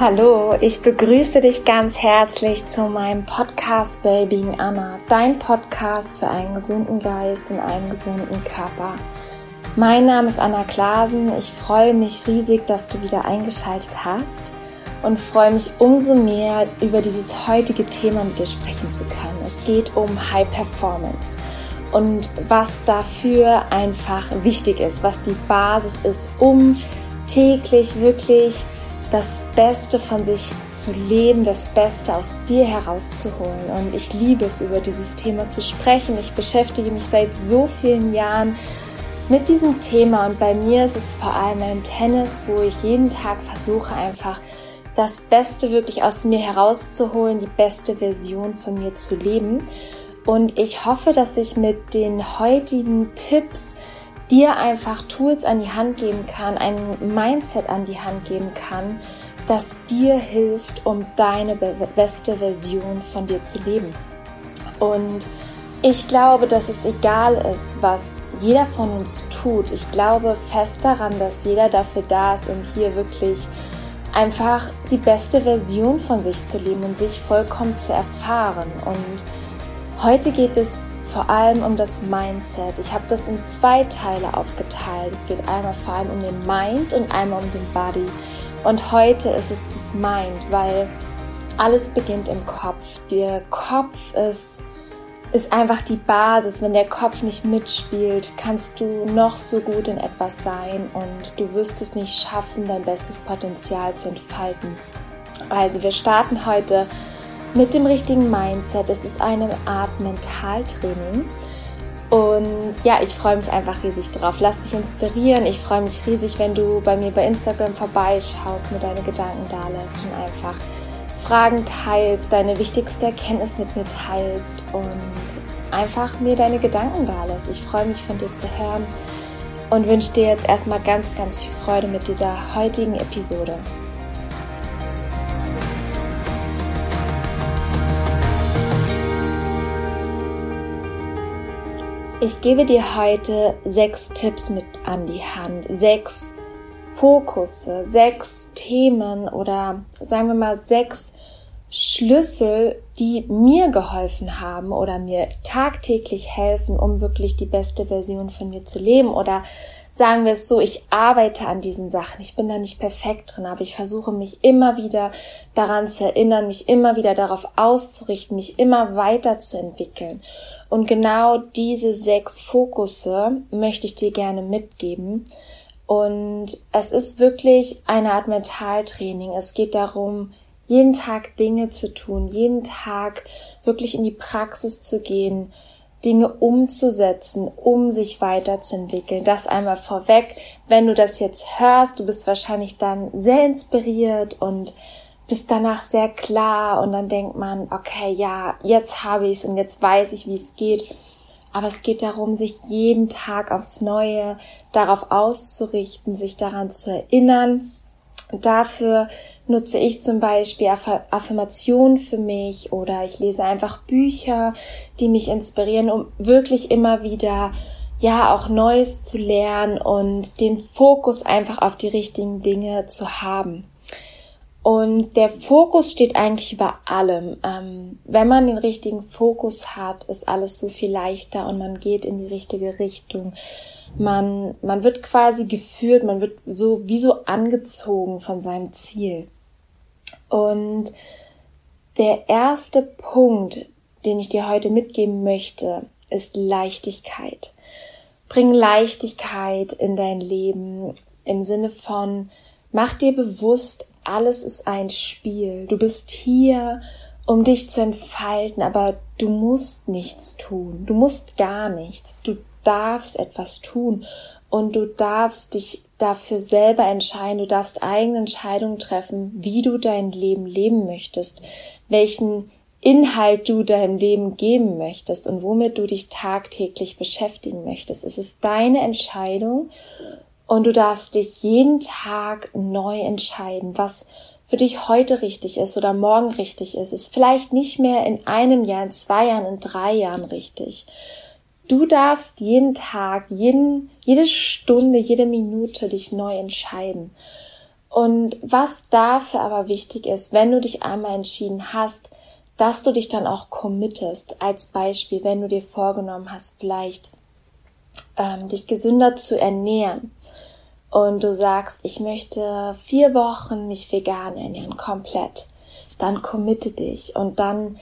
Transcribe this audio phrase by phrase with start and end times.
[0.00, 6.54] Hallo, ich begrüße dich ganz herzlich zu meinem Podcast Baby Anna, dein Podcast für einen
[6.54, 8.94] gesunden Geist in einem gesunden Körper.
[9.74, 11.36] Mein Name ist Anna Klasen.
[11.36, 14.52] Ich freue mich riesig, dass du wieder eingeschaltet hast
[15.02, 19.40] und freue mich umso mehr, über dieses heutige Thema mit dir sprechen zu können.
[19.44, 21.36] Es geht um High Performance
[21.90, 26.76] und was dafür einfach wichtig ist, was die Basis ist, um
[27.26, 28.54] täglich wirklich
[29.10, 33.70] das Beste von sich zu leben, das Beste aus dir herauszuholen.
[33.78, 36.18] Und ich liebe es, über dieses Thema zu sprechen.
[36.18, 38.54] Ich beschäftige mich seit so vielen Jahren
[39.28, 43.10] mit diesem Thema und bei mir ist es vor allem ein Tennis, wo ich jeden
[43.10, 44.40] Tag versuche einfach
[44.96, 49.62] das Beste wirklich aus mir herauszuholen, die beste Version von mir zu leben.
[50.26, 53.76] Und ich hoffe, dass ich mit den heutigen Tipps
[54.30, 59.00] dir einfach Tools an die Hand geben kann, ein Mindset an die Hand geben kann,
[59.46, 63.94] das dir hilft, um deine beste Version von dir zu leben.
[64.78, 65.26] Und
[65.80, 69.70] ich glaube, dass es egal ist, was jeder von uns tut.
[69.70, 73.38] Ich glaube fest daran, dass jeder dafür da ist, um hier wirklich
[74.12, 78.70] einfach die beste Version von sich zu leben und sich vollkommen zu erfahren.
[78.84, 82.78] Und heute geht es vor allem um das Mindset.
[82.78, 85.12] Ich habe das in zwei Teile aufgeteilt.
[85.12, 88.06] Es geht einmal vor allem um den Mind und einmal um den Body.
[88.64, 90.88] Und heute ist es das Mind, weil
[91.56, 93.00] alles beginnt im Kopf.
[93.10, 94.62] Der Kopf ist,
[95.32, 96.60] ist einfach die Basis.
[96.62, 101.52] Wenn der Kopf nicht mitspielt, kannst du noch so gut in etwas sein und du
[101.54, 104.74] wirst es nicht schaffen, dein bestes Potenzial zu entfalten.
[105.48, 106.86] Also wir starten heute
[107.54, 108.90] mit dem richtigen Mindset.
[108.90, 111.24] Es ist eine Art Mentaltraining.
[112.10, 114.36] Und ja, ich freue mich einfach riesig drauf.
[114.40, 115.44] Lass dich inspirieren.
[115.44, 119.68] Ich freue mich riesig, wenn du bei mir bei Instagram vorbeischaust, mir deine Gedanken da
[119.68, 120.58] lässt und einfach
[121.22, 124.88] Fragen teilst, deine wichtigste Erkenntnis mit mir teilst und
[125.70, 127.50] einfach mir deine Gedanken da lässt.
[127.50, 128.86] Ich freue mich von dir zu hören
[129.68, 133.58] und wünsche dir jetzt erstmal ganz, ganz viel Freude mit dieser heutigen Episode.
[142.20, 146.34] Ich gebe dir heute sechs Tipps mit an die Hand, sechs
[146.96, 151.14] Fokusse, sechs Themen oder sagen wir mal sechs
[151.70, 158.50] Schlüssel, die mir geholfen haben oder mir tagtäglich helfen, um wirklich die beste Version von
[158.50, 159.44] mir zu leben oder
[159.98, 162.22] sagen wir es so, ich arbeite an diesen Sachen.
[162.22, 165.10] Ich bin da nicht perfekt drin, aber ich versuche mich immer wieder
[165.54, 170.22] daran zu erinnern, mich immer wieder darauf auszurichten, mich immer weiterzuentwickeln.
[170.70, 175.24] Und genau diese sechs Fokusse möchte ich dir gerne mitgeben.
[175.86, 179.32] Und es ist wirklich eine Art Mentaltraining.
[179.32, 180.30] Es geht darum,
[180.68, 183.24] jeden Tag Dinge zu tun, jeden Tag
[183.64, 185.50] wirklich in die Praxis zu gehen,
[186.04, 189.24] Dinge umzusetzen, um sich weiterzuentwickeln.
[189.24, 190.36] Das einmal vorweg.
[190.68, 194.74] Wenn du das jetzt hörst, du bist wahrscheinlich dann sehr inspiriert und
[195.26, 199.56] bist danach sehr klar und dann denkt man, okay, ja, jetzt habe ich es und
[199.56, 200.94] jetzt weiß ich, wie es geht.
[201.52, 204.38] Aber es geht darum, sich jeden Tag aufs Neue
[204.72, 207.72] darauf auszurichten, sich daran zu erinnern.
[208.30, 209.08] dafür
[209.48, 210.68] nutze ich zum Beispiel
[211.10, 214.54] Affirmationen für mich oder ich lese einfach Bücher,
[215.00, 217.52] die mich inspirieren, um wirklich immer wieder
[218.00, 223.64] ja auch Neues zu lernen und den Fokus einfach auf die richtigen Dinge zu haben.
[224.62, 227.38] Und der Fokus steht eigentlich über allem.
[227.42, 232.04] Ähm, wenn man den richtigen Fokus hat, ist alles so viel leichter und man geht
[232.04, 233.32] in die richtige Richtung.
[233.96, 239.28] Man, man wird quasi geführt, man wird so wie so angezogen von seinem Ziel.
[240.28, 240.92] Und
[241.96, 243.66] der erste Punkt,
[244.04, 247.52] den ich dir heute mitgeben möchte, ist Leichtigkeit.
[248.28, 250.94] Bring Leichtigkeit in dein Leben
[251.24, 252.30] im Sinne von,
[252.72, 255.66] mach dir bewusst, alles ist ein Spiel.
[255.66, 256.80] Du bist hier,
[257.26, 260.84] um dich zu entfalten, aber du musst nichts tun.
[260.86, 262.20] Du musst gar nichts.
[262.22, 264.06] Du darfst etwas tun
[264.50, 270.12] und du darfst dich dafür selber entscheiden, du darfst eigene Entscheidungen treffen, wie du dein
[270.12, 271.42] Leben leben möchtest,
[271.88, 272.50] welchen
[272.80, 278.04] Inhalt du deinem Leben geben möchtest und womit du dich tagtäglich beschäftigen möchtest.
[278.04, 279.70] Es ist deine Entscheidung
[280.46, 284.06] und du darfst dich jeden Tag neu entscheiden, was
[284.46, 286.92] für dich heute richtig ist oder morgen richtig ist.
[286.92, 290.86] Ist vielleicht nicht mehr in einem Jahr, in zwei Jahren, in drei Jahren richtig.
[291.68, 297.10] Du darfst jeden Tag, jeden, jede Stunde, jede Minute dich neu entscheiden.
[297.90, 302.10] Und was dafür aber wichtig ist, wenn du dich einmal entschieden hast,
[302.56, 304.42] dass du dich dann auch committest.
[304.42, 307.12] Als Beispiel, wenn du dir vorgenommen hast, vielleicht
[308.16, 310.10] ähm, dich gesünder zu ernähren
[310.90, 315.48] und du sagst, ich möchte vier Wochen mich vegan ernähren, komplett,
[315.98, 317.78] dann committe dich und dann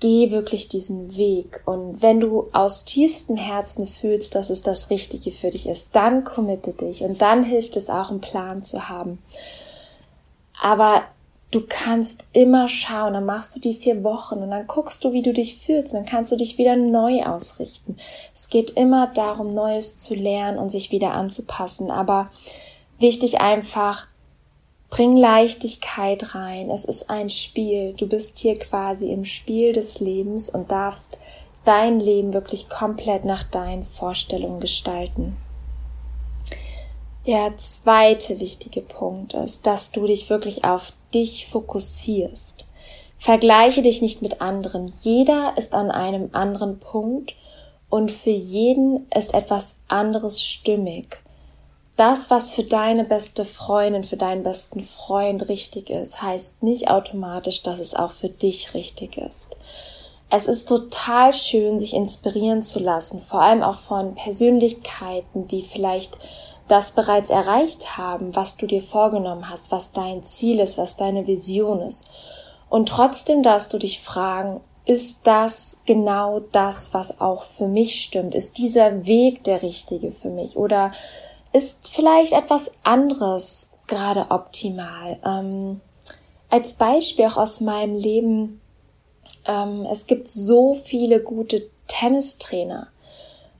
[0.00, 1.62] geh wirklich diesen Weg.
[1.66, 6.24] Und wenn du aus tiefstem Herzen fühlst, dass es das Richtige für dich ist, dann
[6.24, 9.18] committe dich und dann hilft es auch, einen Plan zu haben.
[10.60, 11.02] Aber
[11.50, 15.22] du kannst immer schauen, dann machst du die vier Wochen und dann guckst du, wie
[15.22, 17.96] du dich fühlst und dann kannst du dich wieder neu ausrichten.
[18.32, 21.90] Es geht immer darum, Neues zu lernen und sich wieder anzupassen.
[21.90, 22.30] Aber
[22.98, 24.06] wichtig einfach,
[24.90, 26.68] bring Leichtigkeit rein.
[26.68, 27.94] Es ist ein Spiel.
[27.94, 31.18] Du bist hier quasi im Spiel des Lebens und darfst
[31.64, 35.36] dein Leben wirklich komplett nach deinen Vorstellungen gestalten.
[37.26, 42.66] Der zweite wichtige Punkt ist, dass du dich wirklich auf dich fokussierst.
[43.18, 44.92] Vergleiche dich nicht mit anderen.
[45.02, 47.36] Jeder ist an einem anderen Punkt
[47.90, 51.22] und für jeden ist etwas anderes stimmig.
[52.00, 57.62] Das, was für deine beste Freundin, für deinen besten Freund richtig ist, heißt nicht automatisch,
[57.62, 59.54] dass es auch für dich richtig ist.
[60.30, 66.16] Es ist total schön, sich inspirieren zu lassen, vor allem auch von Persönlichkeiten, die vielleicht
[66.68, 71.26] das bereits erreicht haben, was du dir vorgenommen hast, was dein Ziel ist, was deine
[71.26, 72.10] Vision ist.
[72.70, 78.34] Und trotzdem darfst du dich fragen, ist das genau das, was auch für mich stimmt?
[78.34, 80.56] Ist dieser Weg der richtige für mich?
[80.56, 80.92] Oder
[81.52, 85.18] ist vielleicht etwas anderes gerade optimal?
[85.24, 85.80] Ähm,
[86.48, 88.60] als Beispiel auch aus meinem Leben,
[89.46, 92.88] ähm, es gibt so viele gute Tennistrainer.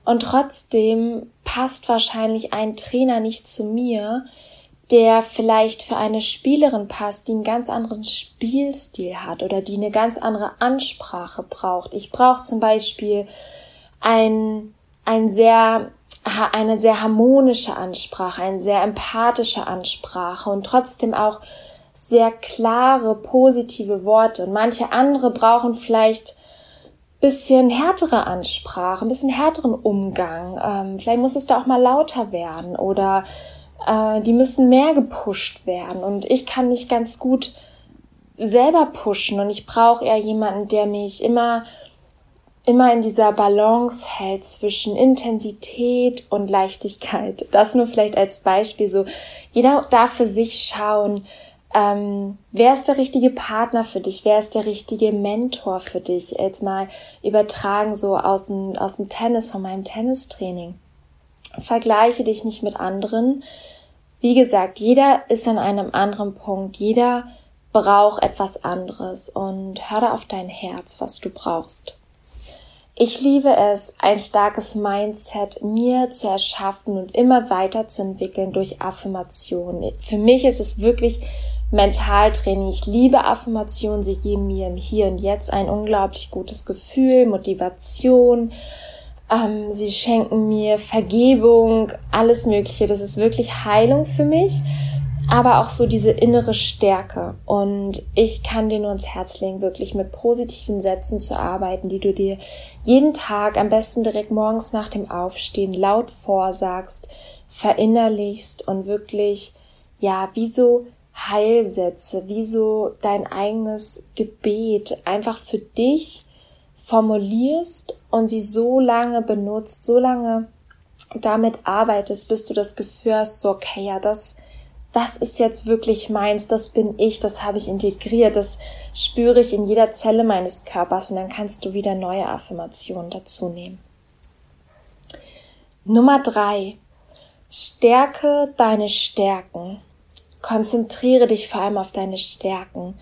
[0.03, 4.25] Und trotzdem passt wahrscheinlich ein Trainer nicht zu mir,
[4.91, 9.91] der vielleicht für eine Spielerin passt, die einen ganz anderen Spielstil hat oder die eine
[9.91, 11.93] ganz andere Ansprache braucht.
[11.93, 13.25] Ich brauche zum Beispiel
[14.01, 14.73] ein,
[15.05, 15.91] ein sehr,
[16.23, 21.41] eine sehr harmonische Ansprache, eine sehr empathische Ansprache und trotzdem auch
[21.93, 24.45] sehr klare, positive Worte.
[24.45, 26.35] Und manche andere brauchen vielleicht
[27.21, 30.59] bisschen härtere Ansprache, ein bisschen härteren Umgang.
[30.63, 33.23] Ähm, vielleicht muss es da auch mal lauter werden oder
[33.87, 36.03] äh, die müssen mehr gepusht werden.
[36.03, 37.53] Und ich kann mich ganz gut
[38.37, 41.63] selber pushen und ich brauche eher jemanden, der mich immer
[42.65, 47.47] immer in dieser Balance hält zwischen Intensität und Leichtigkeit.
[47.51, 49.05] Das nur vielleicht als Beispiel so.
[49.51, 51.25] Jeder darf für sich schauen,
[51.73, 54.25] ähm, wer ist der richtige Partner für dich?
[54.25, 56.31] Wer ist der richtige Mentor für dich?
[56.31, 56.87] Jetzt mal
[57.23, 60.75] übertragen so aus dem, aus dem Tennis, von meinem Tennistraining.
[61.59, 63.43] Vergleiche dich nicht mit anderen.
[64.19, 66.77] Wie gesagt, jeder ist an einem anderen Punkt.
[66.77, 67.27] Jeder
[67.73, 71.97] braucht etwas anderes und hör da auf dein Herz, was du brauchst.
[73.03, 79.91] Ich liebe es, ein starkes Mindset mir zu erschaffen und immer weiterzuentwickeln durch Affirmationen.
[80.01, 81.19] Für mich ist es wirklich
[81.71, 82.69] Mentaltraining.
[82.69, 84.03] Ich liebe Affirmationen.
[84.03, 88.51] Sie geben mir im Hier und Jetzt ein unglaublich gutes Gefühl, Motivation.
[89.31, 92.85] Ähm, sie schenken mir Vergebung, alles Mögliche.
[92.85, 94.61] Das ist wirklich Heilung für mich,
[95.31, 97.35] aber auch so diese innere Stärke.
[97.45, 101.99] Und ich kann dir nur ins Herz legen, wirklich mit positiven Sätzen zu arbeiten, die
[101.99, 102.37] du dir
[102.83, 107.07] jeden Tag, am besten direkt morgens nach dem Aufstehen, laut vorsagst,
[107.47, 109.53] verinnerlichst und wirklich,
[109.99, 110.85] ja, wie so
[111.15, 116.25] Heilsätze, wie so dein eigenes Gebet einfach für dich
[116.75, 120.49] formulierst und sie so lange benutzt, so lange
[121.15, 124.35] damit arbeitest, bis du das Gefühl hast, so okay, ja, das,
[124.93, 128.57] das ist jetzt wirklich meins, das bin ich, das habe ich integriert, das
[128.93, 133.49] spüre ich in jeder Zelle meines Körpers und dann kannst du wieder neue Affirmationen dazu
[133.49, 133.79] nehmen.
[135.85, 136.77] Nummer drei.
[137.49, 139.81] Stärke deine Stärken.
[140.41, 142.95] Konzentriere dich vor allem auf deine Stärken.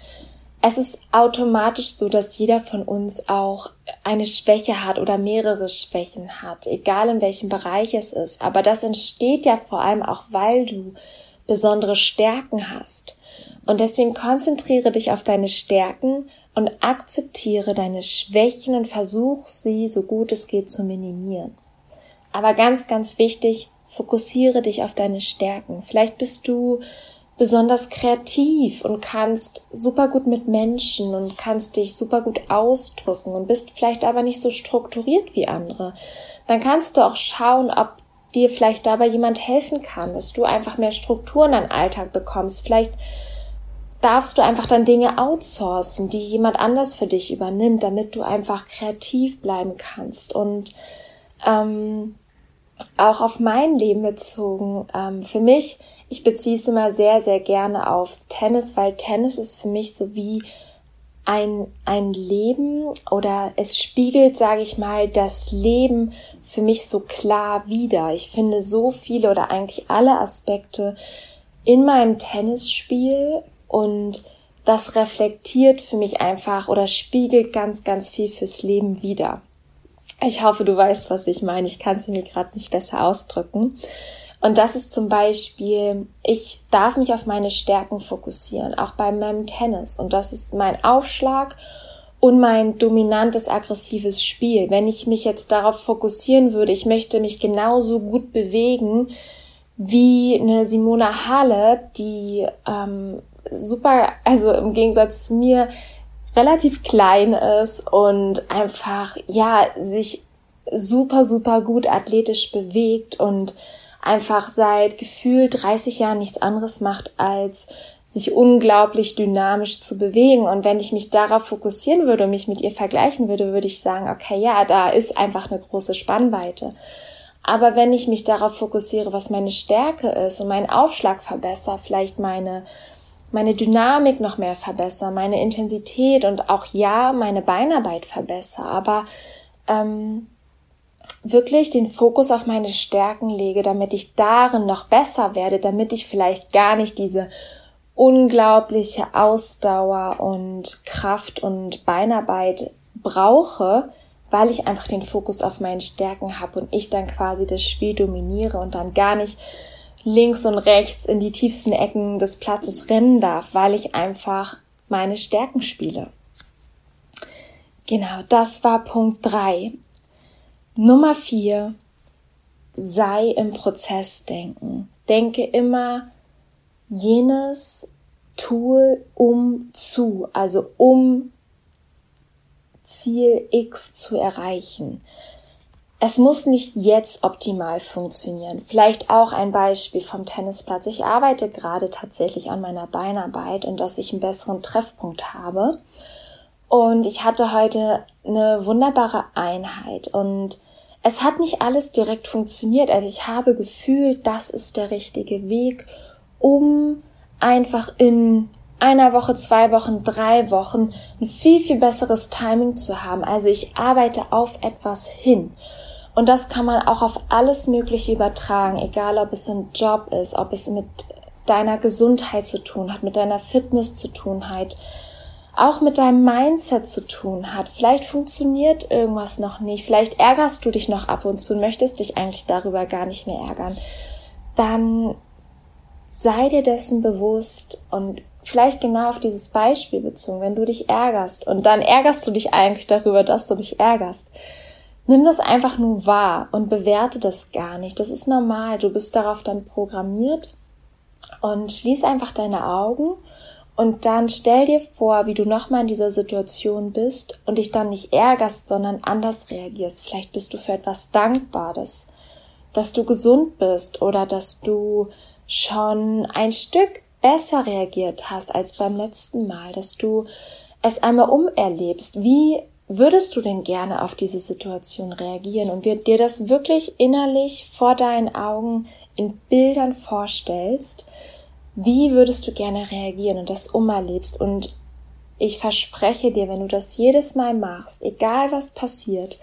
[0.61, 3.69] Es ist automatisch so, dass jeder von uns auch
[4.03, 8.41] eine Schwäche hat oder mehrere Schwächen hat, egal in welchem Bereich es ist.
[8.41, 10.93] Aber das entsteht ja vor allem auch, weil du
[11.49, 13.17] besondere Stärken hast.
[13.65, 20.03] Und deswegen konzentriere dich auf deine Stärken und akzeptiere deine Schwächen und versuch sie so
[20.03, 21.57] gut es geht zu minimieren.
[22.31, 25.81] Aber ganz, ganz wichtig, fokussiere dich auf deine Stärken.
[25.81, 26.81] Vielleicht bist du
[27.39, 33.47] besonders kreativ und kannst super gut mit Menschen und kannst dich super gut ausdrücken und
[33.47, 35.95] bist vielleicht aber nicht so strukturiert wie andere,
[36.47, 37.93] dann kannst du auch schauen, ob
[38.35, 42.61] dir vielleicht dabei jemand helfen kann, dass du einfach mehr Struktur in deinen Alltag bekommst.
[42.61, 42.93] Vielleicht
[44.01, 48.65] darfst du einfach dann Dinge outsourcen, die jemand anders für dich übernimmt, damit du einfach
[48.65, 50.35] kreativ bleiben kannst.
[50.35, 50.73] Und
[51.45, 52.15] ähm,
[52.97, 57.91] auch auf mein Leben bezogen, ähm, für mich, ich beziehe es immer sehr, sehr gerne
[57.91, 60.43] aufs Tennis, weil Tennis ist für mich so wie
[61.25, 67.67] ein, ein Leben oder es spiegelt, sage ich mal, das Leben für mich so klar
[67.67, 68.13] wider.
[68.13, 70.95] Ich finde so viele oder eigentlich alle Aspekte
[71.63, 74.23] in meinem Tennisspiel und
[74.65, 79.41] das reflektiert für mich einfach oder spiegelt ganz, ganz viel fürs Leben wider.
[80.21, 81.67] Ich hoffe, du weißt, was ich meine.
[81.67, 83.79] Ich kann es mir gerade nicht besser ausdrücken.
[84.41, 89.45] Und das ist zum Beispiel, ich darf mich auf meine Stärken fokussieren, auch bei meinem
[89.45, 89.99] Tennis.
[89.99, 91.57] Und das ist mein Aufschlag
[92.21, 94.69] und mein dominantes, aggressives Spiel.
[94.69, 99.09] Wenn ich mich jetzt darauf fokussieren würde, ich möchte mich genauso gut bewegen
[99.75, 105.69] wie eine Simona Halep, die ähm, super, also im Gegensatz zu mir,
[106.35, 110.23] relativ klein ist und einfach, ja, sich
[110.71, 113.55] super, super gut athletisch bewegt und
[114.01, 117.67] einfach seit gefühlt 30 Jahren nichts anderes macht, als
[118.05, 120.47] sich unglaublich dynamisch zu bewegen.
[120.47, 123.81] Und wenn ich mich darauf fokussieren würde und mich mit ihr vergleichen würde, würde ich
[123.81, 126.73] sagen, okay, ja, da ist einfach eine große Spannweite.
[127.43, 132.19] Aber wenn ich mich darauf fokussiere, was meine Stärke ist und meinen Aufschlag verbessere, vielleicht
[132.19, 132.65] meine,
[133.31, 139.05] meine Dynamik noch mehr verbessere, meine Intensität und auch ja, meine Beinarbeit verbessere, aber
[139.67, 140.27] ähm,
[141.23, 146.07] wirklich den Fokus auf meine Stärken lege, damit ich darin noch besser werde, damit ich
[146.07, 147.29] vielleicht gar nicht diese
[147.95, 153.89] unglaubliche Ausdauer und Kraft und Beinarbeit brauche,
[154.31, 157.93] weil ich einfach den Fokus auf meinen Stärken habe und ich dann quasi das Spiel
[157.93, 159.37] dominiere und dann gar nicht
[160.03, 164.57] links und rechts in die tiefsten Ecken des Platzes rennen darf, weil ich einfach
[164.87, 166.07] meine Stärken spiele.
[167.87, 169.73] Genau, das war Punkt drei.
[170.81, 171.75] Nummer vier,
[172.77, 174.87] sei im Prozess denken.
[175.09, 176.07] Denke immer
[176.87, 177.89] jenes
[178.37, 181.33] Tool um zu, also um
[182.85, 185.01] Ziel X zu erreichen.
[185.99, 188.61] Es muss nicht jetzt optimal funktionieren.
[188.61, 190.85] Vielleicht auch ein Beispiel vom Tennisplatz.
[190.85, 195.79] Ich arbeite gerade tatsächlich an meiner Beinarbeit und dass ich einen besseren Treffpunkt habe.
[196.69, 200.59] Und ich hatte heute eine wunderbare Einheit und
[201.01, 205.85] es hat nicht alles direkt funktioniert, aber ich habe gefühlt, das ist der richtige Weg,
[206.39, 207.03] um
[207.39, 213.23] einfach in einer Woche, zwei Wochen, drei Wochen ein viel, viel besseres Timing zu haben.
[213.23, 215.51] Also ich arbeite auf etwas hin.
[216.15, 220.33] Und das kann man auch auf alles Mögliche übertragen, egal ob es ein Job ist,
[220.35, 220.85] ob es mit
[221.45, 224.77] deiner Gesundheit zu tun hat, mit deiner Fitness zu tun hat,
[225.59, 227.69] auch mit deinem Mindset zu tun hat.
[227.69, 231.99] Vielleicht funktioniert irgendwas noch nicht, vielleicht ärgerst du dich noch ab und zu und möchtest
[231.99, 233.75] dich eigentlich darüber gar nicht mehr ärgern.
[234.55, 235.15] Dann
[236.09, 241.45] sei dir dessen bewusst und vielleicht genau auf dieses Beispiel bezogen, wenn du dich ärgerst
[241.45, 244.27] und dann ärgerst du dich eigentlich darüber, dass du dich ärgerst.
[245.07, 247.99] Nimm das einfach nur wahr und bewerte das gar nicht.
[247.99, 248.77] Das ist normal.
[248.77, 250.53] Du bist darauf dann programmiert
[251.41, 253.15] und schließ einfach deine Augen
[253.79, 257.87] und dann stell dir vor, wie du nochmal in dieser Situation bist und dich dann
[257.87, 260.01] nicht ärgerst, sondern anders reagierst.
[260.01, 262.07] Vielleicht bist du für etwas dankbar, dass,
[262.73, 265.07] dass du gesund bist oder dass du
[265.47, 270.25] schon ein Stück besser reagiert hast als beim letzten Mal, dass du
[270.81, 272.21] es einmal umerlebst.
[272.21, 277.95] Wie würdest du denn gerne auf diese Situation reagieren und dir das wirklich innerlich vor
[277.95, 281.05] deinen Augen in Bildern vorstellst,
[281.83, 284.39] wie würdest du gerne reagieren und das umerlebst?
[284.39, 284.75] Und
[285.37, 289.39] ich verspreche dir, wenn du das jedes Mal machst, egal was passiert,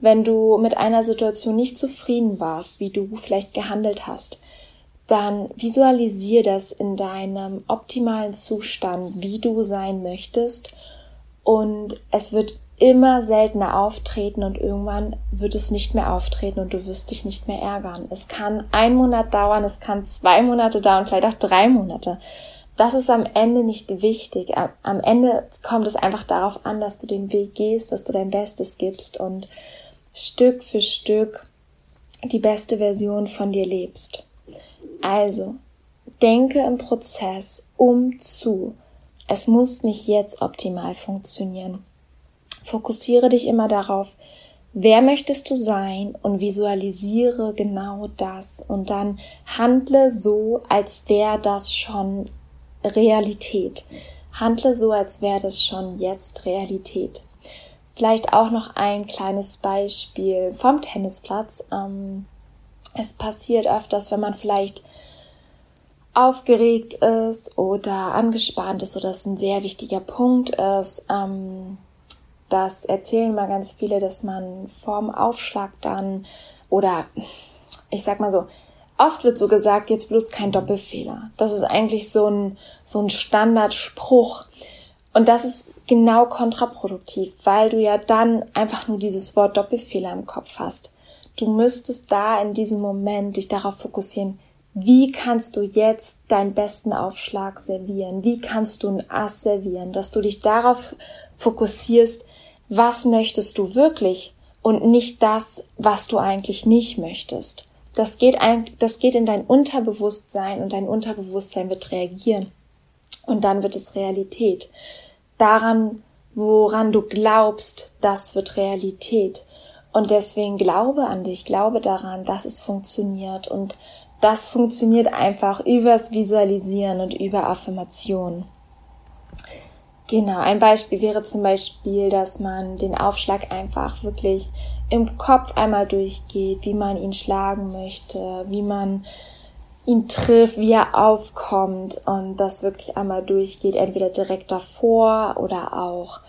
[0.00, 4.40] wenn du mit einer Situation nicht zufrieden warst, wie du vielleicht gehandelt hast,
[5.06, 10.74] dann visualisier das in deinem optimalen Zustand, wie du sein möchtest.
[11.42, 16.86] Und es wird immer seltener auftreten und irgendwann wird es nicht mehr auftreten und du
[16.86, 18.06] wirst dich nicht mehr ärgern.
[18.10, 22.18] Es kann ein Monat dauern, es kann zwei Monate dauern, vielleicht auch drei Monate.
[22.76, 24.54] Das ist am Ende nicht wichtig.
[24.84, 28.30] Am Ende kommt es einfach darauf an, dass du den Weg gehst, dass du dein
[28.30, 29.48] Bestes gibst und
[30.14, 31.48] Stück für Stück
[32.24, 34.22] die beste Version von dir lebst.
[35.02, 35.56] Also,
[36.22, 38.74] denke im Prozess um zu.
[39.26, 41.84] Es muss nicht jetzt optimal funktionieren.
[42.68, 44.16] Fokussiere dich immer darauf,
[44.74, 51.72] wer möchtest du sein und visualisiere genau das und dann handle so, als wäre das
[51.74, 52.28] schon
[52.84, 53.84] Realität.
[54.32, 57.22] Handle so, als wäre das schon jetzt Realität.
[57.94, 61.64] Vielleicht auch noch ein kleines Beispiel vom Tennisplatz.
[61.72, 62.26] Ähm,
[62.94, 64.82] es passiert öfters, wenn man vielleicht
[66.14, 71.06] aufgeregt ist oder angespannt ist oder es ein sehr wichtiger Punkt ist.
[71.08, 71.78] Ähm,
[72.48, 76.26] das erzählen mal ganz viele, dass man vorm Aufschlag dann
[76.70, 77.06] oder
[77.90, 78.46] ich sag mal so,
[78.98, 81.30] oft wird so gesagt, jetzt bloß kein Doppelfehler.
[81.36, 84.44] Das ist eigentlich so ein, so ein Standardspruch.
[85.14, 90.26] Und das ist genau kontraproduktiv, weil du ja dann einfach nur dieses Wort Doppelfehler im
[90.26, 90.92] Kopf hast.
[91.36, 94.38] Du müsstest da in diesem Moment dich darauf fokussieren,
[94.74, 98.22] wie kannst du jetzt deinen besten Aufschlag servieren?
[98.22, 99.92] Wie kannst du ein Ass servieren?
[99.92, 100.94] Dass du dich darauf
[101.36, 102.24] fokussierst,
[102.68, 107.68] was möchtest du wirklich und nicht das, was du eigentlich nicht möchtest.
[107.94, 112.52] Das geht, ein, das geht in dein Unterbewusstsein und dein Unterbewusstsein wird reagieren.
[113.26, 114.70] Und dann wird es Realität.
[115.36, 116.02] Daran,
[116.34, 119.44] woran du glaubst, das wird Realität.
[119.92, 123.48] Und deswegen glaube an dich, glaube daran, dass es funktioniert.
[123.48, 123.76] Und
[124.20, 128.44] das funktioniert einfach übers Visualisieren und über Affirmationen.
[130.08, 134.48] Genau, ein Beispiel wäre zum Beispiel, dass man den Aufschlag einfach wirklich
[134.88, 139.04] im Kopf einmal durchgeht, wie man ihn schlagen möchte, wie man
[139.84, 146.20] ihn trifft, wie er aufkommt und das wirklich einmal durchgeht, entweder direkt davor oder auch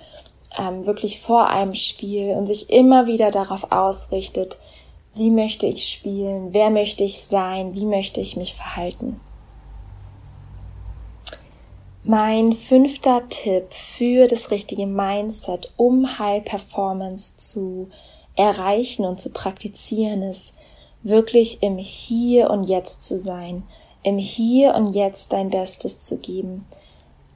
[0.59, 4.59] ähm, wirklich vor einem Spiel und sich immer wieder darauf ausrichtet,
[5.15, 9.21] wie möchte ich spielen, wer möchte ich sein, wie möchte ich mich verhalten.
[12.11, 17.89] Mein fünfter Tipp für das richtige Mindset, um High Performance zu
[18.35, 20.55] erreichen und zu praktizieren, ist
[21.03, 23.61] wirklich im Hier und Jetzt zu sein,
[24.01, 26.65] im Hier und Jetzt dein Bestes zu geben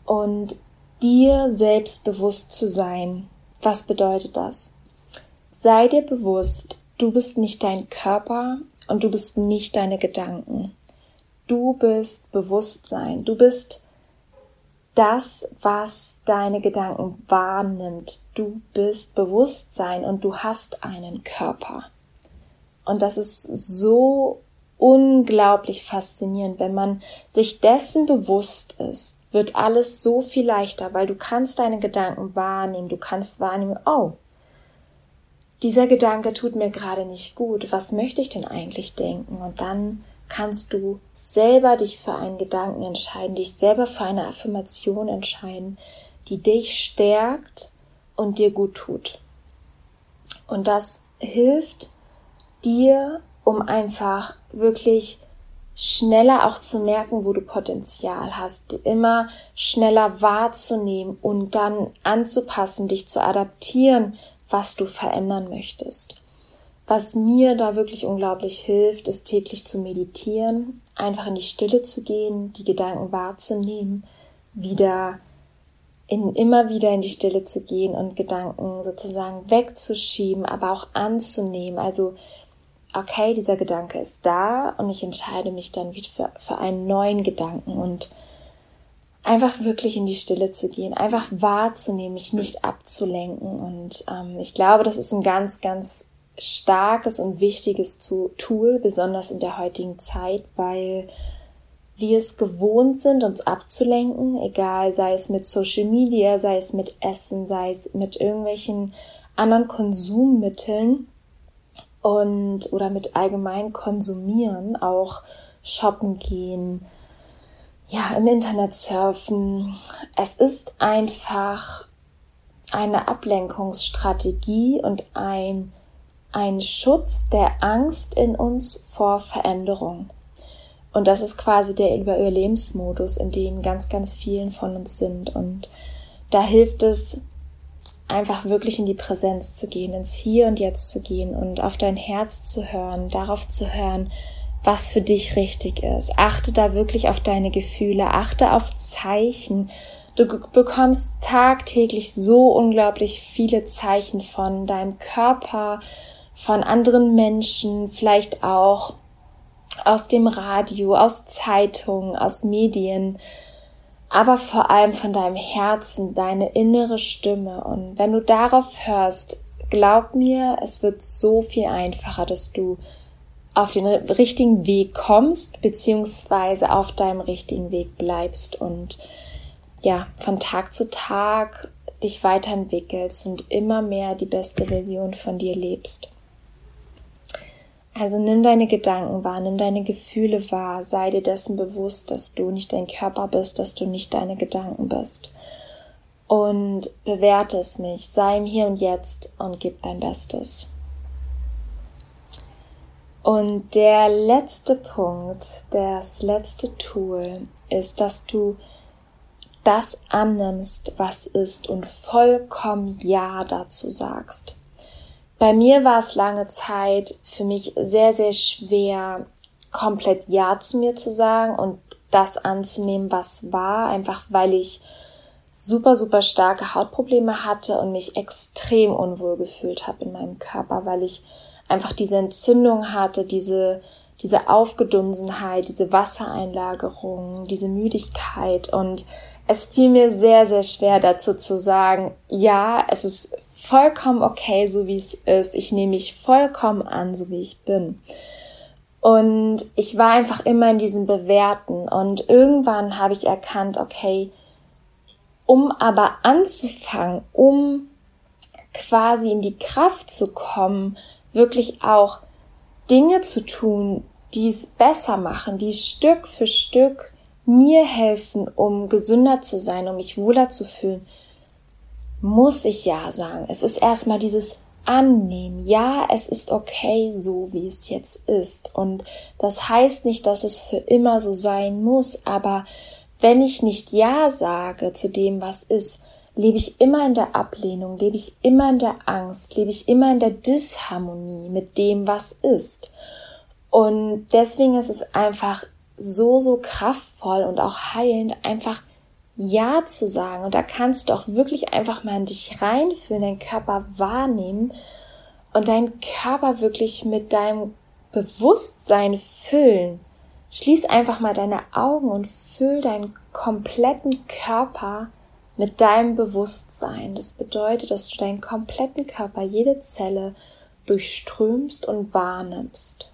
[0.06, 0.56] und
[1.04, 3.30] dir selbst bewusst zu sein.
[3.62, 4.74] Was bedeutet das?
[5.52, 10.72] Sei dir bewusst, du bist nicht dein Körper und du bist nicht deine Gedanken.
[11.46, 13.24] Du bist Bewusstsein.
[13.24, 13.83] Du bist
[14.96, 18.20] das, was deine Gedanken wahrnimmt.
[18.36, 21.86] Du bist Bewusstsein und du hast einen Körper.
[22.86, 24.42] Und das ist so
[24.78, 31.16] unglaublich faszinierend, wenn man sich dessen bewusst ist, wird alles so viel leichter, weil du
[31.16, 34.14] kannst deine Gedanken wahrnehmen, du kannst wahrnehmen, oh,
[35.64, 39.38] dieser Gedanke tut mir gerade nicht gut, was möchte ich denn eigentlich denken?
[39.38, 45.08] Und dann kannst du selber dich für einen Gedanken entscheiden, dich selber für eine Affirmation
[45.08, 45.78] entscheiden,
[46.28, 47.72] die dich stärkt
[48.16, 49.20] und dir gut tut.
[50.48, 51.90] Und das hilft
[52.64, 55.20] dir, um einfach wirklich
[55.76, 63.08] schneller auch zu merken, wo du Potenzial hast, immer schneller wahrzunehmen und dann anzupassen, dich
[63.08, 64.18] zu adaptieren,
[64.50, 66.23] was du verändern möchtest.
[66.86, 72.04] Was mir da wirklich unglaublich hilft, ist täglich zu meditieren, einfach in die Stille zu
[72.04, 74.04] gehen, die Gedanken wahrzunehmen,
[74.54, 75.20] wieder
[76.08, 81.80] in, immer wieder in die Stille zu gehen und Gedanken sozusagen wegzuschieben, aber auch anzunehmen.
[81.80, 82.16] Also,
[82.94, 87.24] okay, dieser Gedanke ist da und ich entscheide mich dann wieder für, für einen neuen
[87.24, 88.12] Gedanken und
[89.24, 93.60] einfach wirklich in die Stille zu gehen, einfach wahrzunehmen, mich nicht abzulenken.
[93.60, 96.06] Und ähm, ich glaube, das ist ein ganz, ganz
[96.38, 101.08] starkes und wichtiges Tool, besonders in der heutigen Zeit, weil
[101.96, 106.96] wir es gewohnt sind, uns abzulenken, egal sei es mit Social Media, sei es mit
[107.02, 108.94] Essen, sei es mit irgendwelchen
[109.36, 111.08] anderen Konsummitteln
[112.02, 115.22] und oder mit allgemein konsumieren, auch
[115.62, 116.86] shoppen gehen,
[117.88, 119.76] ja, im Internet surfen.
[120.16, 121.86] Es ist einfach
[122.72, 125.72] eine Ablenkungsstrategie und ein
[126.34, 130.10] ein Schutz der Angst in uns vor Veränderung.
[130.92, 135.36] Und das ist quasi der Überlebensmodus, in dem ganz, ganz vielen von uns sind.
[135.36, 135.70] Und
[136.30, 137.20] da hilft es,
[138.08, 141.78] einfach wirklich in die Präsenz zu gehen, ins Hier und Jetzt zu gehen und auf
[141.78, 144.12] dein Herz zu hören, darauf zu hören,
[144.64, 146.12] was für dich richtig ist.
[146.18, 149.70] Achte da wirklich auf deine Gefühle, achte auf Zeichen.
[150.16, 155.80] Du bekommst tagtäglich so unglaublich viele Zeichen von deinem Körper,
[156.34, 158.96] von anderen Menschen, vielleicht auch
[159.86, 163.18] aus dem Radio, aus Zeitungen, aus Medien,
[164.10, 167.64] aber vor allem von deinem Herzen, deine innere Stimme.
[167.64, 169.38] Und wenn du darauf hörst,
[169.70, 172.78] glaub mir, es wird so viel einfacher, dass du
[173.56, 179.00] auf den richtigen Weg kommst, beziehungsweise auf deinem richtigen Weg bleibst und
[179.82, 185.56] ja, von Tag zu Tag dich weiterentwickelst und immer mehr die beste Version von dir
[185.56, 186.13] lebst.
[187.96, 192.50] Also nimm deine Gedanken wahr, nimm deine Gefühle wahr, sei dir dessen bewusst, dass du
[192.50, 195.34] nicht dein Körper bist, dass du nicht deine Gedanken bist.
[196.28, 200.72] Und bewerte es nicht, sei im Hier und Jetzt und gib dein Bestes.
[203.22, 208.58] Und der letzte Punkt, das letzte Tool ist, dass du
[209.64, 214.58] das annimmst, was ist und vollkommen Ja dazu sagst.
[215.44, 219.26] Bei mir war es lange Zeit für mich sehr, sehr schwer,
[219.74, 221.80] komplett Ja zu mir zu sagen und
[222.12, 224.80] das anzunehmen, was war, einfach weil ich
[225.52, 231.04] super, super starke Hautprobleme hatte und mich extrem unwohl gefühlt habe in meinem Körper, weil
[231.04, 231.26] ich
[231.68, 233.82] einfach diese Entzündung hatte, diese,
[234.22, 238.72] diese Aufgedunsenheit, diese Wassereinlagerung, diese Müdigkeit.
[238.72, 239.06] Und
[239.46, 244.88] es fiel mir sehr, sehr schwer dazu zu sagen, ja, es ist vollkommen okay, so
[244.88, 245.56] wie es ist.
[245.56, 248.00] Ich nehme mich vollkommen an, so wie ich bin.
[249.00, 251.88] Und ich war einfach immer in diesem Bewerten.
[251.88, 254.32] Und irgendwann habe ich erkannt, okay,
[255.46, 257.90] um aber anzufangen, um
[258.74, 260.98] quasi in die Kraft zu kommen,
[261.32, 262.20] wirklich auch
[262.90, 267.14] Dinge zu tun, die es besser machen, die Stück für Stück
[267.46, 271.06] mir helfen, um gesünder zu sein, um mich wohler zu fühlen,
[272.24, 273.46] muss ich ja sagen.
[273.50, 275.68] Es ist erstmal dieses Annehmen.
[275.68, 278.74] Ja, es ist okay, so wie es jetzt ist.
[278.74, 279.04] Und
[279.38, 282.64] das heißt nicht, dass es für immer so sein muss, aber
[283.20, 286.00] wenn ich nicht Ja sage zu dem, was ist,
[286.36, 290.14] lebe ich immer in der Ablehnung, lebe ich immer in der Angst, lebe ich immer
[290.14, 292.92] in der Disharmonie mit dem, was ist.
[293.70, 295.66] Und deswegen ist es einfach
[295.98, 298.82] so, so kraftvoll und auch heilend, einfach
[299.36, 300.46] Ja zu sagen.
[300.46, 304.74] Und da kannst du auch wirklich einfach mal in dich reinfühlen, deinen Körper wahrnehmen
[305.54, 307.74] und deinen Körper wirklich mit deinem
[308.12, 310.00] Bewusstsein füllen.
[310.52, 315.08] Schließ einfach mal deine Augen und füll deinen kompletten Körper
[315.58, 317.16] mit deinem Bewusstsein.
[317.16, 320.36] Das bedeutet, dass du deinen kompletten Körper, jede Zelle
[320.86, 323.13] durchströmst und wahrnimmst.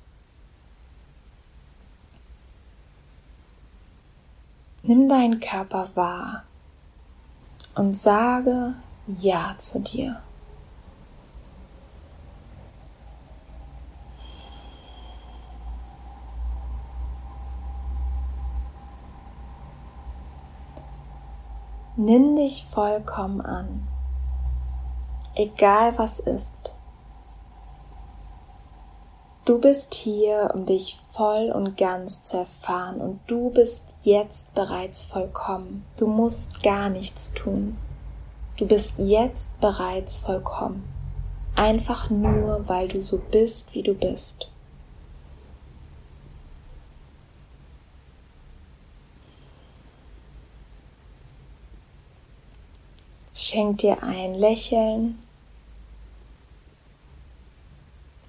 [4.90, 6.46] Nimm deinen Körper wahr
[7.76, 8.74] und sage
[9.06, 10.20] Ja zu dir.
[21.96, 23.88] Nimm dich vollkommen an,
[25.36, 26.74] egal was ist.
[29.50, 35.02] Du bist hier, um dich voll und ganz zu erfahren und du bist jetzt bereits
[35.02, 35.84] vollkommen.
[35.98, 37.76] Du musst gar nichts tun.
[38.58, 40.84] Du bist jetzt bereits vollkommen.
[41.56, 44.52] Einfach nur, weil du so bist, wie du bist.
[53.34, 55.18] Schenk dir ein Lächeln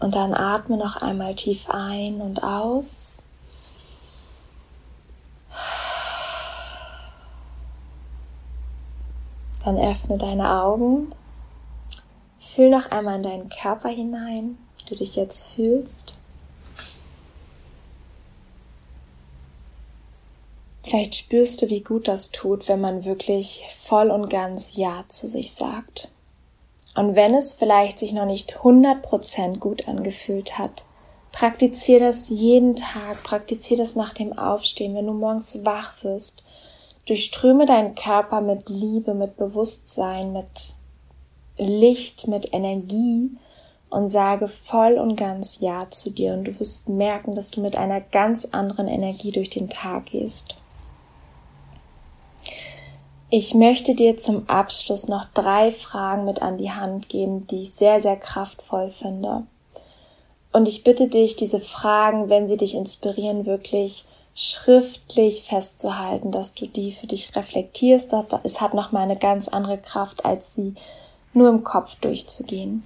[0.01, 3.27] Und dann atme noch einmal tief ein und aus.
[9.65, 11.15] Dann öffne deine Augen.
[12.41, 16.17] Fühl noch einmal in deinen Körper hinein, wie du dich jetzt fühlst.
[20.83, 25.29] Vielleicht spürst du, wie gut das tut, wenn man wirklich voll und ganz Ja zu
[25.29, 26.09] sich sagt.
[26.95, 30.83] Und wenn es vielleicht sich noch nicht 100% gut angefühlt hat,
[31.33, 36.43] praktiziere das jeden Tag, praktiziere das nach dem Aufstehen, wenn du morgens wach wirst.
[37.07, 40.75] Durchströme deinen Körper mit Liebe, mit Bewusstsein, mit
[41.57, 43.31] Licht, mit Energie
[43.89, 47.77] und sage voll und ganz Ja zu dir und du wirst merken, dass du mit
[47.77, 50.57] einer ganz anderen Energie durch den Tag gehst.
[53.33, 57.75] Ich möchte dir zum Abschluss noch drei Fragen mit an die Hand geben, die ich
[57.75, 59.45] sehr, sehr kraftvoll finde.
[60.53, 66.67] Und ich bitte dich, diese Fragen, wenn sie dich inspirieren, wirklich schriftlich festzuhalten, dass du
[66.67, 68.13] die für dich reflektierst.
[68.43, 70.75] Es hat nochmal eine ganz andere Kraft, als sie
[71.33, 72.83] nur im Kopf durchzugehen.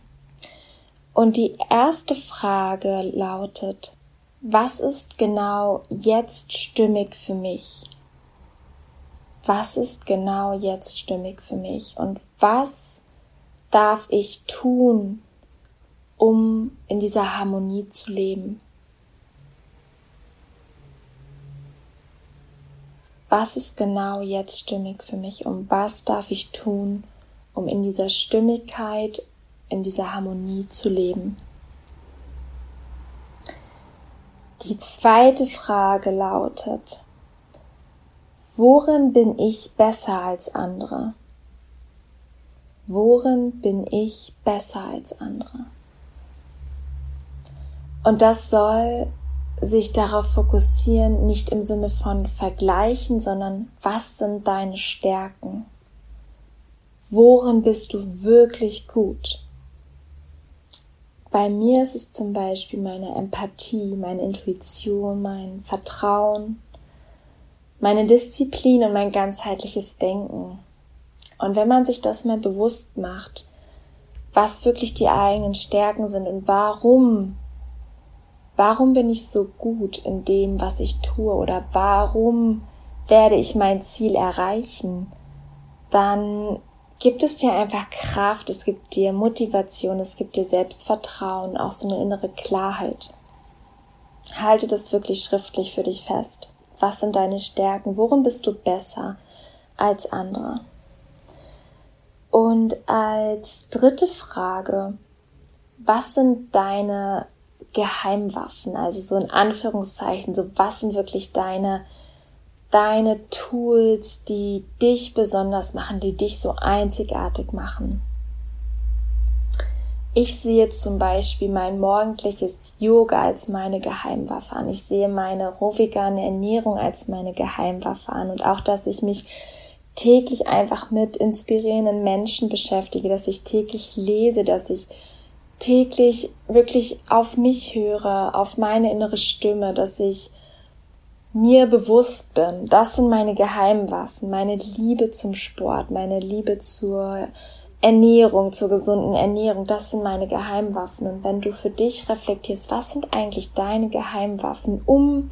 [1.15, 3.93] Und die erste Frage lautet,
[4.43, 7.85] was ist genau jetzt stimmig für mich?
[9.47, 13.01] Was ist genau jetzt stimmig für mich und was
[13.71, 15.23] darf ich tun,
[16.17, 18.61] um in dieser Harmonie zu leben?
[23.29, 27.05] Was ist genau jetzt stimmig für mich und was darf ich tun,
[27.53, 29.23] um in dieser Stimmigkeit,
[29.69, 31.37] in dieser Harmonie zu leben?
[34.63, 37.04] Die zweite Frage lautet,
[38.57, 41.15] worin bin ich besser als andere?
[42.87, 45.67] Worin bin ich besser als andere?
[48.05, 49.09] Und das soll
[49.61, 55.65] sich darauf fokussieren, nicht im Sinne von vergleichen, sondern was sind deine Stärken?
[57.11, 59.41] Worin bist du wirklich gut?
[61.31, 66.61] Bei mir ist es zum Beispiel meine Empathie, meine Intuition, mein Vertrauen,
[67.85, 70.59] meine Disziplin und mein ganzheitliches Denken.
[71.39, 73.47] Und wenn man sich das mal bewusst macht,
[74.33, 77.37] was wirklich die eigenen Stärken sind und warum,
[78.57, 82.63] warum bin ich so gut in dem, was ich tue oder warum
[83.07, 85.13] werde ich mein Ziel erreichen,
[85.91, 86.61] dann
[87.01, 91.87] gibt es dir einfach Kraft, es gibt dir Motivation, es gibt dir Selbstvertrauen, auch so
[91.87, 93.13] eine innere Klarheit.
[94.35, 96.49] Halte das wirklich schriftlich für dich fest.
[96.85, 97.97] Was sind deine Stärken?
[97.97, 99.17] Worin bist du besser
[99.79, 100.61] als andere?
[102.31, 104.93] Und als dritte Frage,
[105.79, 107.25] was sind deine
[107.73, 108.77] Geheimwaffen?
[108.77, 111.87] Also so in Anführungszeichen, so was sind wirklich deine
[112.71, 118.03] deine Tools, die dich besonders machen, die dich so einzigartig machen.
[120.17, 124.69] Ich sehe zum Beispiel mein morgendliches Yoga als meine Geheimwaffe an.
[124.69, 128.31] Ich sehe meine rohvegane Ernährung als meine Geheimwaffe an.
[128.31, 129.27] Und auch, dass ich mich
[129.97, 134.87] täglich einfach mit inspirierenden Menschen beschäftige, dass ich täglich lese, dass ich
[135.59, 140.31] täglich wirklich auf mich höre, auf meine innere Stimme, dass ich
[141.33, 147.29] mir bewusst bin, das sind meine Geheimwaffen, meine Liebe zum Sport, meine Liebe zur
[147.85, 151.07] Ernährung, zur gesunden Ernährung, das sind meine Geheimwaffen.
[151.07, 155.29] Und wenn du für dich reflektierst, was sind eigentlich deine Geheimwaffen, um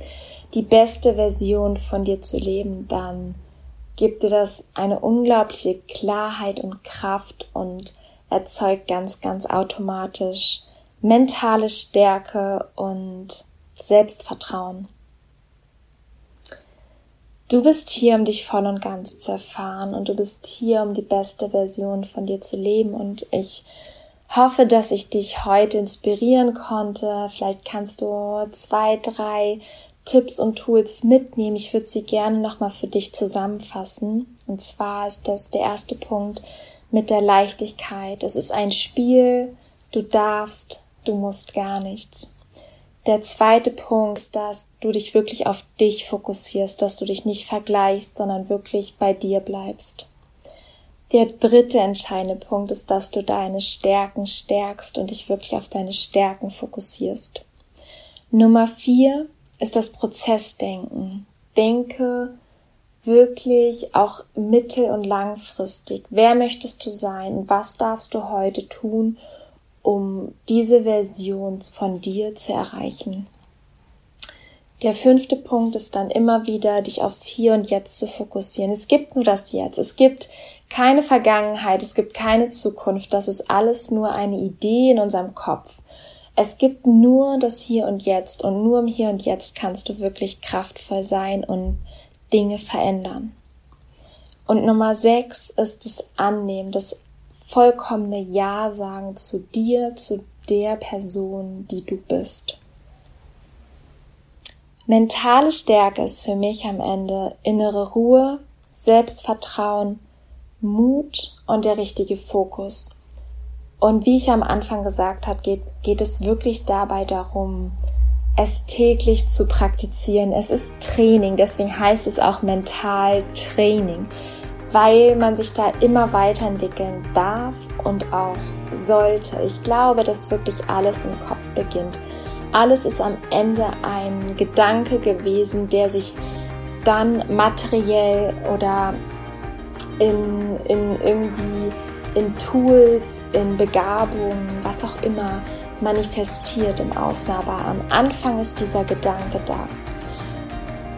[0.53, 3.37] die beste Version von dir zu leben, dann
[3.97, 7.95] gibt dir das eine unglaubliche Klarheit und Kraft und
[8.29, 10.65] erzeugt ganz, ganz automatisch
[11.01, 13.29] mentale Stärke und
[13.83, 14.89] Selbstvertrauen.
[17.53, 20.95] Du bist hier, um dich voll und ganz zu erfahren und du bist hier, um
[20.95, 23.67] die beste Version von dir zu leben und ich
[24.35, 27.29] hoffe, dass ich dich heute inspirieren konnte.
[27.31, 29.61] Vielleicht kannst du zwei, drei
[30.07, 31.57] Tipps und Tools mitnehmen.
[31.57, 34.35] Ich würde sie gerne nochmal für dich zusammenfassen.
[34.47, 36.41] Und zwar ist das der erste Punkt
[36.91, 38.23] mit der Leichtigkeit.
[38.23, 39.55] Es ist ein Spiel.
[39.91, 42.32] Du darfst, du musst gar nichts.
[43.07, 47.47] Der zweite Punkt ist, dass du dich wirklich auf dich fokussierst, dass du dich nicht
[47.47, 50.07] vergleichst, sondern wirklich bei dir bleibst.
[51.13, 55.93] Der dritte entscheidende Punkt ist, dass du deine Stärken stärkst und dich wirklich auf deine
[55.93, 57.43] Stärken fokussierst.
[58.31, 59.27] Nummer vier
[59.59, 61.27] ist das Prozessdenken.
[61.57, 62.35] Denke
[63.05, 66.05] wirklich auch mittel- und langfristig.
[66.09, 67.45] Wer möchtest du sein?
[67.49, 69.19] Was darfst du heute tun,
[69.83, 73.27] um diese Version von dir zu erreichen.
[74.83, 78.73] Der fünfte Punkt ist dann immer wieder, dich aufs Hier und Jetzt zu fokussieren.
[78.73, 79.79] Es gibt nur das Jetzt.
[79.79, 80.29] Es gibt
[80.69, 81.85] keine Vergangenheit.
[81.85, 83.13] Es gibt keine Zukunft.
[83.13, 85.79] Das ist alles nur eine Idee in unserem Kopf.
[86.35, 89.99] Es gibt nur das Hier und Jetzt und nur im Hier und Jetzt kannst du
[89.99, 91.79] wirklich kraftvoll sein und
[92.33, 93.33] Dinge verändern.
[94.47, 96.97] Und Nummer sechs ist das Annehmen, das
[97.53, 102.59] vollkommene Ja sagen zu dir, zu der Person, die du bist.
[104.87, 110.01] Mentale Stärke ist für mich am Ende innere Ruhe, Selbstvertrauen,
[110.61, 112.89] Mut und der richtige Fokus.
[113.79, 117.73] Und wie ich am Anfang gesagt habe, geht, geht es wirklich dabei darum,
[118.37, 120.33] es täglich zu praktizieren.
[120.33, 124.09] Es ist Training, deswegen heißt es auch Mentaltraining
[124.73, 127.55] weil man sich da immer weiterentwickeln darf
[127.85, 128.37] und auch
[128.85, 129.41] sollte.
[129.45, 132.01] Ich glaube, dass wirklich alles im Kopf beginnt.
[132.53, 136.15] Alles ist am Ende ein Gedanke gewesen, der sich
[136.85, 138.93] dann materiell oder
[139.99, 141.73] in, in irgendwie
[142.15, 145.41] in Tools, in Begabungen, was auch immer
[145.81, 147.33] manifestiert im Außen.
[147.33, 149.67] Aber am Anfang ist dieser Gedanke da.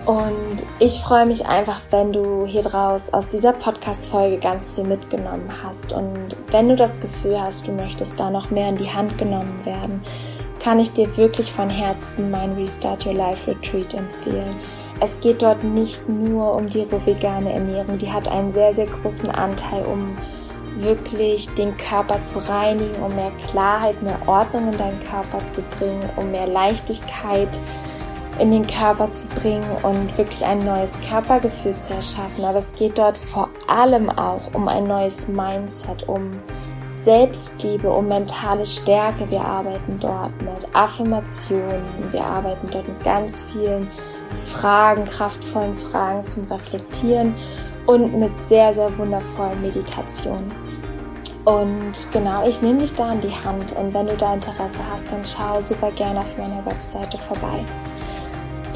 [0.07, 5.51] Und ich freue mich einfach, wenn du hier draus aus dieser Podcast-Folge ganz viel mitgenommen
[5.63, 5.95] hast.
[5.95, 9.65] Und wenn du das Gefühl hast, du möchtest da noch mehr in die Hand genommen
[9.65, 10.03] werden,
[10.63, 14.57] kann ich dir wirklich von Herzen mein Restart Your Life Retreat empfehlen.
[15.01, 19.31] Es geht dort nicht nur um die rohvegane Ernährung, die hat einen sehr, sehr großen
[19.31, 20.15] Anteil, um
[20.77, 26.09] wirklich den Körper zu reinigen, um mehr Klarheit, mehr Ordnung in deinen Körper zu bringen,
[26.17, 27.59] um mehr Leichtigkeit
[28.39, 32.45] in den Körper zu bringen und wirklich ein neues Körpergefühl zu erschaffen.
[32.45, 36.31] Aber es geht dort vor allem auch um ein neues Mindset, um
[36.91, 39.31] Selbstliebe, um mentale Stärke.
[39.31, 43.89] Wir arbeiten dort mit Affirmationen, wir arbeiten dort mit ganz vielen
[44.47, 47.35] Fragen, kraftvollen Fragen zum Reflektieren
[47.87, 50.51] und mit sehr, sehr wundervollen Meditationen.
[51.45, 55.13] Und genau, ich nehme dich da an die Hand und wenn du da Interesse hast,
[55.13, 57.63] dann schau super gerne auf meiner Webseite vorbei.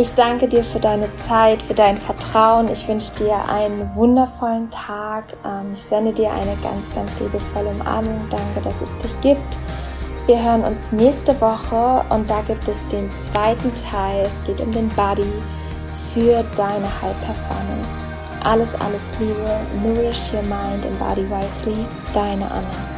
[0.00, 2.70] Ich danke dir für deine Zeit, für dein Vertrauen.
[2.70, 5.24] Ich wünsche dir einen wundervollen Tag.
[5.44, 8.20] Ähm, ich sende dir eine ganz, ganz liebevolle Umarmung.
[8.30, 9.56] Danke, dass es dich gibt.
[10.26, 14.24] Wir hören uns nächste Woche und da gibt es den zweiten Teil.
[14.24, 15.32] Es geht um den Body
[16.14, 18.04] für deine High Performance.
[18.44, 19.58] Alles, alles Liebe.
[19.82, 21.84] Nourish your mind and body wisely.
[22.14, 22.97] Deine Anna.